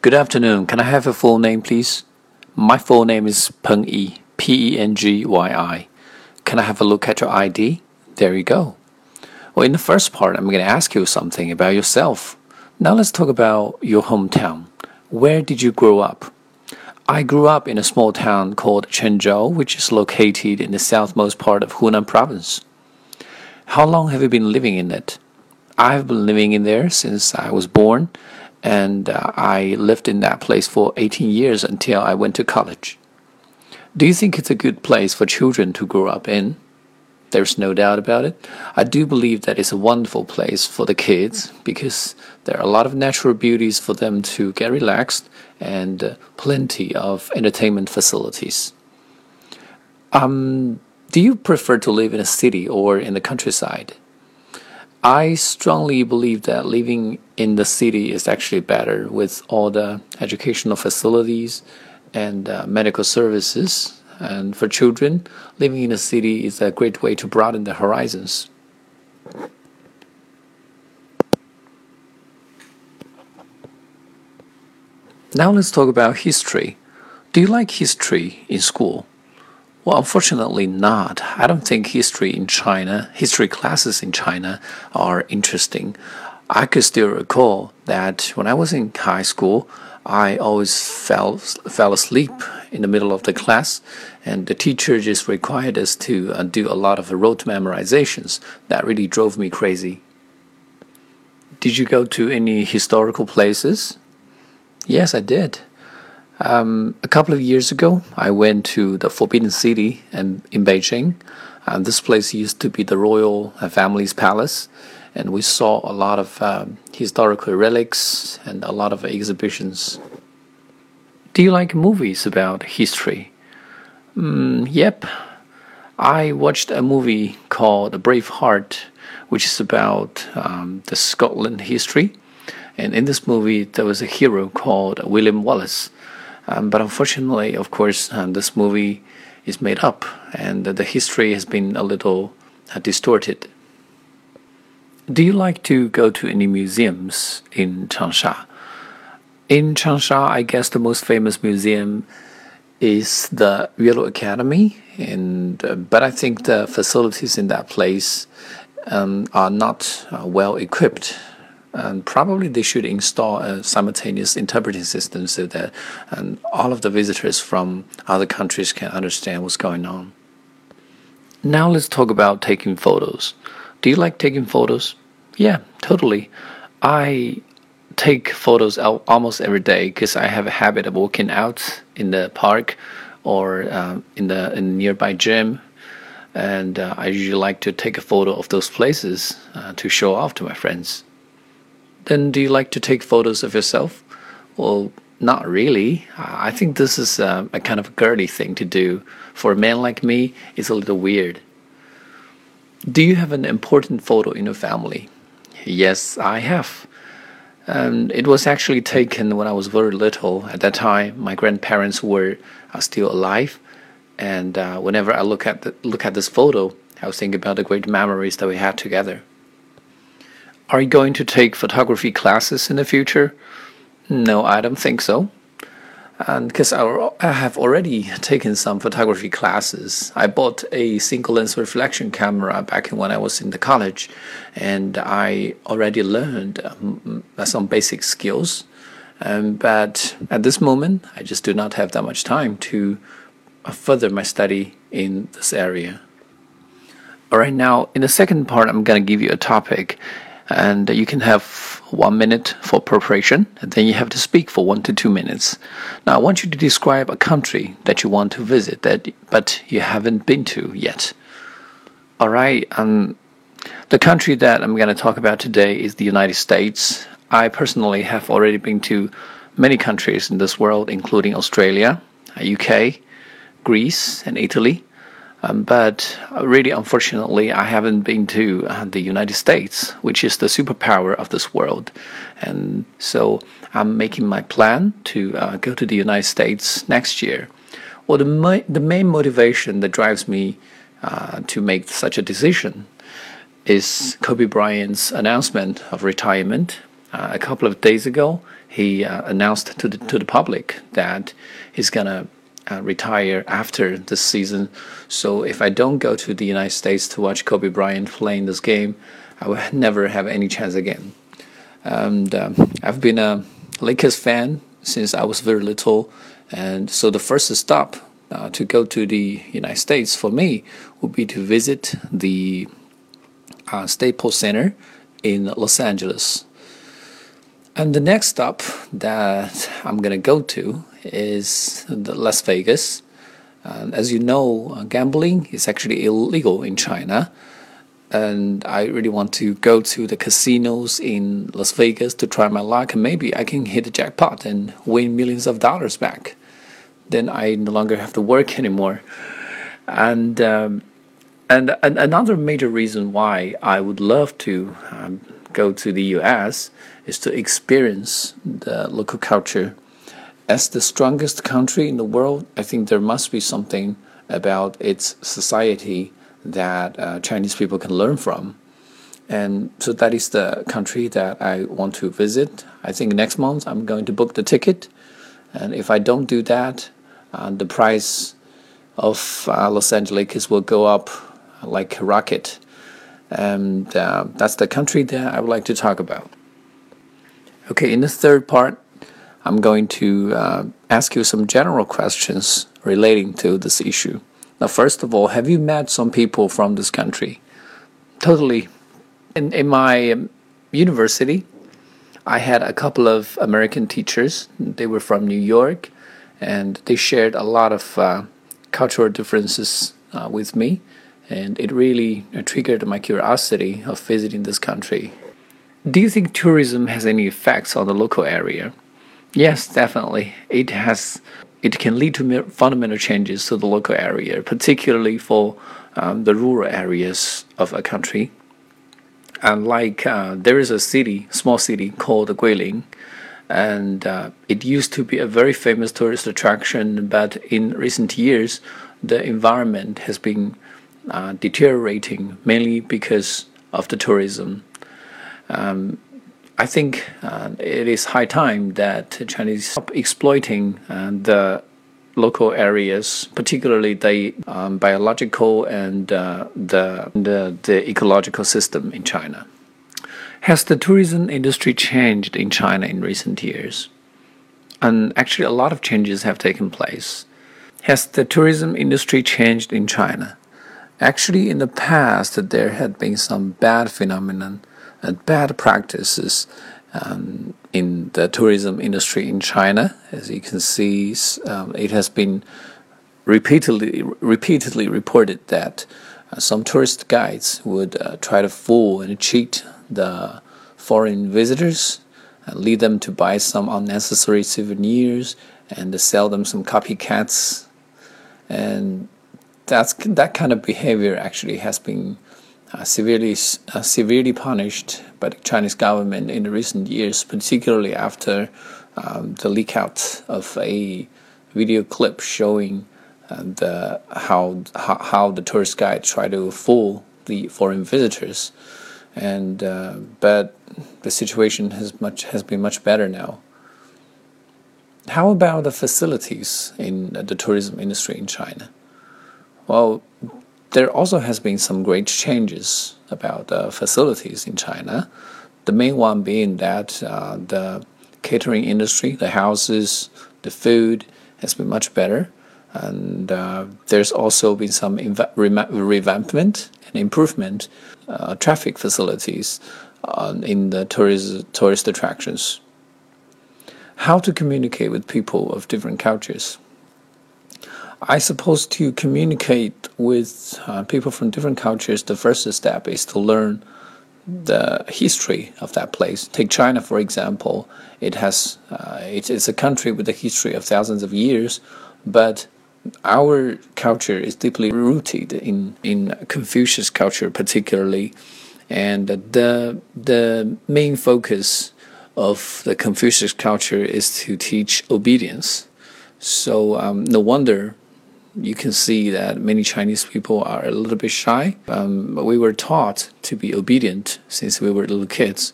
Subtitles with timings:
[0.00, 0.68] Good afternoon.
[0.68, 2.04] Can I have a full name, please?
[2.54, 5.88] My full name is Peng Yi, P E N G Y I.
[6.44, 7.82] Can I have a look at your ID?
[8.14, 8.76] There you go.
[9.56, 12.36] Well, in the first part, I'm going to ask you something about yourself.
[12.78, 14.66] Now let's talk about your hometown.
[15.10, 16.32] Where did you grow up?
[17.08, 21.38] I grew up in a small town called Chenzhou, which is located in the southmost
[21.38, 22.64] part of Hunan province.
[23.74, 25.18] How long have you been living in it?
[25.76, 28.10] I've been living in there since I was born,
[28.62, 32.98] and uh, I lived in that place for 18 years until I went to college.
[33.96, 36.56] Do you think it's a good place for children to grow up in?
[37.30, 38.48] There's no doubt about it.
[38.74, 42.14] I do believe that it's a wonderful place for the kids because
[42.44, 45.28] there are a lot of natural beauties for them to get relaxed
[45.60, 48.72] and uh, plenty of entertainment facilities.
[50.12, 50.80] Um,
[51.10, 53.94] do you prefer to live in a city or in the countryside?
[55.02, 60.74] I strongly believe that living in the city is actually better with all the educational
[60.74, 61.62] facilities
[62.12, 64.02] and uh, medical services.
[64.18, 65.24] And for children,
[65.60, 68.50] living in a city is a great way to broaden the horizons.
[75.34, 76.76] Now let's talk about history.
[77.32, 79.06] Do you like history in school?
[79.88, 81.22] Well, unfortunately, not.
[81.38, 84.60] I don't think history in China, history classes in China
[84.94, 85.96] are interesting.
[86.50, 89.66] I could still recall that when I was in high school,
[90.04, 92.32] I always fell fell asleep
[92.70, 93.80] in the middle of the class,
[94.26, 98.40] and the teacher just required us to uh, do a lot of rote memorizations.
[98.68, 100.02] That really drove me crazy.
[101.60, 103.96] Did you go to any historical places?
[104.86, 105.60] Yes, I did.
[106.40, 111.14] Um, a couple of years ago, I went to the Forbidden City in, in Beijing.
[111.68, 114.70] And this place used to be the royal family's palace,
[115.14, 120.00] and we saw a lot of um, historical relics and a lot of exhibitions.
[121.34, 123.32] Do you like movies about history?
[124.16, 125.04] Mm, yep.
[125.98, 128.84] I watched a movie called Braveheart,
[129.28, 132.14] which is about um, the Scotland history.
[132.78, 135.90] And in this movie, there was a hero called William Wallace
[136.48, 139.02] um, but unfortunately, of course, um, this movie
[139.44, 142.32] is made up and the history has been a little
[142.74, 143.48] uh, distorted.
[145.10, 148.46] Do you like to go to any museums in Changsha?
[149.48, 152.06] In Changsha, I guess the most famous museum
[152.80, 158.26] is the Yuelu Academy, and uh, but I think the facilities in that place
[158.86, 161.18] um, are not uh, well equipped
[161.72, 165.72] and probably they should install a simultaneous interpreting system so that
[166.52, 170.12] all of the visitors from other countries can understand what's going on.
[171.42, 173.34] Now let's talk about taking photos.
[173.80, 174.96] Do you like taking photos?
[175.36, 176.30] Yeah, totally.
[176.82, 177.42] I
[177.96, 182.30] take photos almost every day because I have a habit of walking out in the
[182.34, 182.76] park
[183.24, 185.60] or uh, in the in nearby gym,
[186.34, 190.14] and uh, I usually like to take a photo of those places uh, to show
[190.14, 191.04] off to my friends.
[192.08, 194.02] Then do you like to take photos of yourself?
[194.56, 196.06] Well, not really.
[196.16, 199.02] I think this is a, um, a kind of girly thing to do.
[199.34, 201.40] For a man like me, it's a little weird.
[202.90, 205.10] Do you have an important photo in your family?
[205.64, 206.86] Yes, I have.
[207.66, 210.46] Um, it was actually taken when I was very little.
[210.46, 212.38] At that time, my grandparents were
[212.72, 213.58] uh, still alive,
[214.18, 217.56] and uh, whenever I look at the, look at this photo, I was thinking about
[217.56, 219.22] the great memories that we had together.
[220.70, 223.34] Are you going to take photography classes in the future?
[224.10, 225.30] No, I don't think so.
[226.18, 226.84] And because I,
[227.20, 232.88] I have already taken some photography classes, I bought a single lens reflection camera back
[232.88, 234.10] when I was in the college,
[234.54, 238.64] and I already learned um, some basic skills.
[239.20, 242.98] Um, but at this moment, I just do not have that much time to
[243.64, 246.02] uh, further my study in this area.
[247.32, 249.98] All right, now in the second part, I'm going to give you a topic
[250.50, 254.64] and you can have one minute for preparation and then you have to speak for
[254.64, 255.58] one to two minutes.
[256.06, 259.62] Now i want you to describe a country that you want to visit that but
[259.68, 261.12] you haven't been to yet.
[262.20, 263.16] All right um,
[263.90, 267.06] the country that i'm going to talk about today is the united states.
[267.30, 269.10] I personally have already been to
[269.56, 272.00] many countries in this world including australia
[272.36, 272.94] uk
[273.64, 274.84] greece and italy
[275.42, 280.46] um, but really, unfortunately, I haven't been to uh, the United States, which is the
[280.46, 281.92] superpower of this world.
[282.40, 283.40] And so
[283.74, 287.48] I'm making my plan to uh, go to the United States next year.
[288.06, 290.56] Well, the, ma- the main motivation that drives me
[291.02, 292.86] uh, to make such a decision
[293.64, 296.80] is Kobe Bryant's announcement of retirement
[297.12, 298.40] uh, a couple of days ago.
[298.68, 301.32] he uh, announced to the to the public that
[301.72, 302.26] he's gonna
[302.70, 304.68] uh, retire after this season.
[305.08, 308.60] So if I don't go to the United States to watch Kobe Bryant playing this
[308.60, 308.96] game,
[309.40, 311.12] I will never have any chance again.
[311.84, 313.44] And um, I've been a
[313.80, 316.10] Lakers fan since I was very little,
[316.50, 317.96] and so the first stop
[318.30, 320.64] uh, to go to the United States for me
[321.00, 322.68] would be to visit the
[323.70, 324.74] uh, Staples Center
[325.22, 326.44] in Los Angeles.
[327.76, 328.62] And the next stop
[328.92, 333.02] that I'm gonna go to is Las Vegas.
[333.64, 337.30] Uh, as you know, uh, gambling is actually illegal in China,
[338.10, 342.60] and I really want to go to the casinos in Las Vegas to try my
[342.60, 346.36] luck, and maybe I can hit the jackpot and win millions of dollars back.
[347.08, 349.02] Then I no longer have to work anymore.
[349.86, 350.82] And um,
[351.50, 355.20] and, and another major reason why I would love to um,
[355.52, 356.70] go to the U.S.
[357.06, 359.74] is to experience the local culture.
[360.48, 363.96] As the strongest country in the world, I think there must be something
[364.30, 366.10] about its society
[366.42, 368.56] that uh, Chinese people can learn from.
[369.28, 372.64] And so that is the country that I want to visit.
[372.82, 374.88] I think next month I'm going to book the ticket.
[375.52, 376.88] And if I don't do that,
[377.34, 378.34] uh, the price
[378.96, 381.10] of uh, Los Angeles will go up
[381.62, 382.58] like a rocket.
[383.30, 386.30] And uh, that's the country that I would like to talk about.
[387.70, 388.80] Okay, in the third part,
[389.48, 394.20] I'm going to uh, ask you some general questions relating to this issue.
[394.60, 397.40] Now, first of all, have you met some people from this country?
[398.20, 398.68] Totally.
[399.34, 400.28] In, in my um,
[400.70, 401.46] university,
[402.26, 404.48] I had a couple of American teachers.
[404.60, 405.90] They were from New York,
[406.40, 408.24] and they shared a lot of uh,
[408.70, 410.80] cultural differences uh, with me
[411.30, 415.12] and it really triggered my curiosity of visiting this country.
[415.88, 418.72] Do you think tourism has any effects on the local area?
[419.34, 420.34] Yes, definitely.
[420.48, 421.20] It has.
[421.62, 425.56] It can lead to fundamental changes to the local area, particularly for
[425.96, 428.30] um, the rural areas of a country.
[429.42, 432.84] And like uh, there is a city, small city called Guilin,
[433.48, 438.60] and uh, it used to be a very famous tourist attraction, but in recent years,
[439.02, 440.54] the environment has been
[441.10, 444.64] uh, deteriorating mainly because of the tourism.
[445.48, 445.98] Um,
[446.58, 451.62] I think uh, it is high time that Chinese stop exploiting uh, the
[452.16, 459.46] local areas, particularly the um, biological and uh, the, the, the ecological system in China.
[460.42, 463.88] Has the tourism industry changed in China in recent years?
[464.82, 467.24] And actually, a lot of changes have taken place.
[467.82, 470.36] Has the tourism industry changed in China?
[471.00, 474.60] Actually, in the past, there had been some bad phenomenon
[475.26, 476.46] bad practices
[476.94, 479.96] um, in the tourism industry in China.
[480.12, 481.14] As you can see,
[481.46, 482.42] um, it has been
[483.24, 485.86] repeatedly repeatedly reported that
[486.32, 490.42] uh, some tourist guides would uh, try to fool and cheat the
[490.76, 492.00] foreign visitors,
[492.46, 495.36] and lead them to buy some unnecessary souvenirs
[495.70, 497.66] and sell them some copycats
[498.48, 499.08] and
[499.66, 502.16] that's that kind of behavior actually has been
[502.72, 508.50] uh, severely uh, severely punished by the Chinese government in the recent years, particularly after
[508.96, 511.08] um, the leak out of a
[511.54, 512.86] video clip showing
[513.30, 518.52] uh, the how, how, how the tourist guide tried to fool the foreign visitors,
[519.14, 520.54] and uh, but
[521.02, 523.38] the situation has much has been much better now.
[525.08, 528.68] How about the facilities in the tourism industry in China?
[529.66, 530.02] Well,
[530.72, 535.10] there also has been some great changes about the facilities in China.
[535.64, 537.84] The main one being that uh, the
[538.22, 540.10] catering industry, the houses,
[540.42, 541.06] the food
[541.38, 542.30] has been much better,
[542.72, 547.68] and uh, there's also been some revampment and improvement
[548.08, 549.60] uh, traffic facilities
[550.04, 552.60] uh, in the tourist tourist attractions.
[553.96, 556.58] How to communicate with people of different cultures.
[558.02, 563.18] I suppose to communicate with uh, people from different cultures, the first step is to
[563.18, 563.62] learn
[564.26, 566.28] the history of that place.
[566.28, 567.68] Take China, for example.
[568.00, 571.60] It has uh, it is a country with a history of thousands of years,
[572.06, 572.46] but
[573.04, 578.12] our culture is deeply rooted in in Confucius culture, particularly,
[578.70, 581.72] and the the main focus
[582.16, 585.68] of the Confucius culture is to teach obedience.
[586.18, 587.76] So um, no wonder
[588.44, 591.56] you can see that many Chinese people are a little bit shy.
[591.68, 595.52] Um, we were taught to be obedient since we were little kids.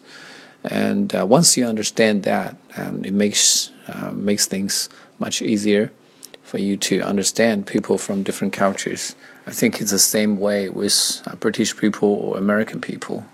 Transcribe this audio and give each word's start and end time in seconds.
And 0.65 1.15
uh, 1.15 1.27
once 1.27 1.57
you 1.57 1.67
understand 1.67 2.23
that, 2.23 2.57
um, 2.77 3.05
it 3.05 3.13
makes 3.13 3.71
uh, 3.87 4.13
makes 4.13 4.47
things 4.47 4.89
much 5.19 5.43
easier 5.43 5.93
for 6.43 6.59
you 6.59 6.77
to 6.77 7.03
understand 7.03 7.67
people 7.67 7.99
from 7.99 8.23
different 8.23 8.53
cultures. 8.53 9.15
I 9.47 9.51
think 9.51 9.81
it's 9.81 9.91
the 9.91 9.99
same 9.99 10.39
way 10.39 10.71
with 10.71 11.23
uh, 11.27 11.37
British 11.37 11.77
people 11.77 12.09
or 12.09 12.39
American 12.39 12.81
people. 12.81 13.27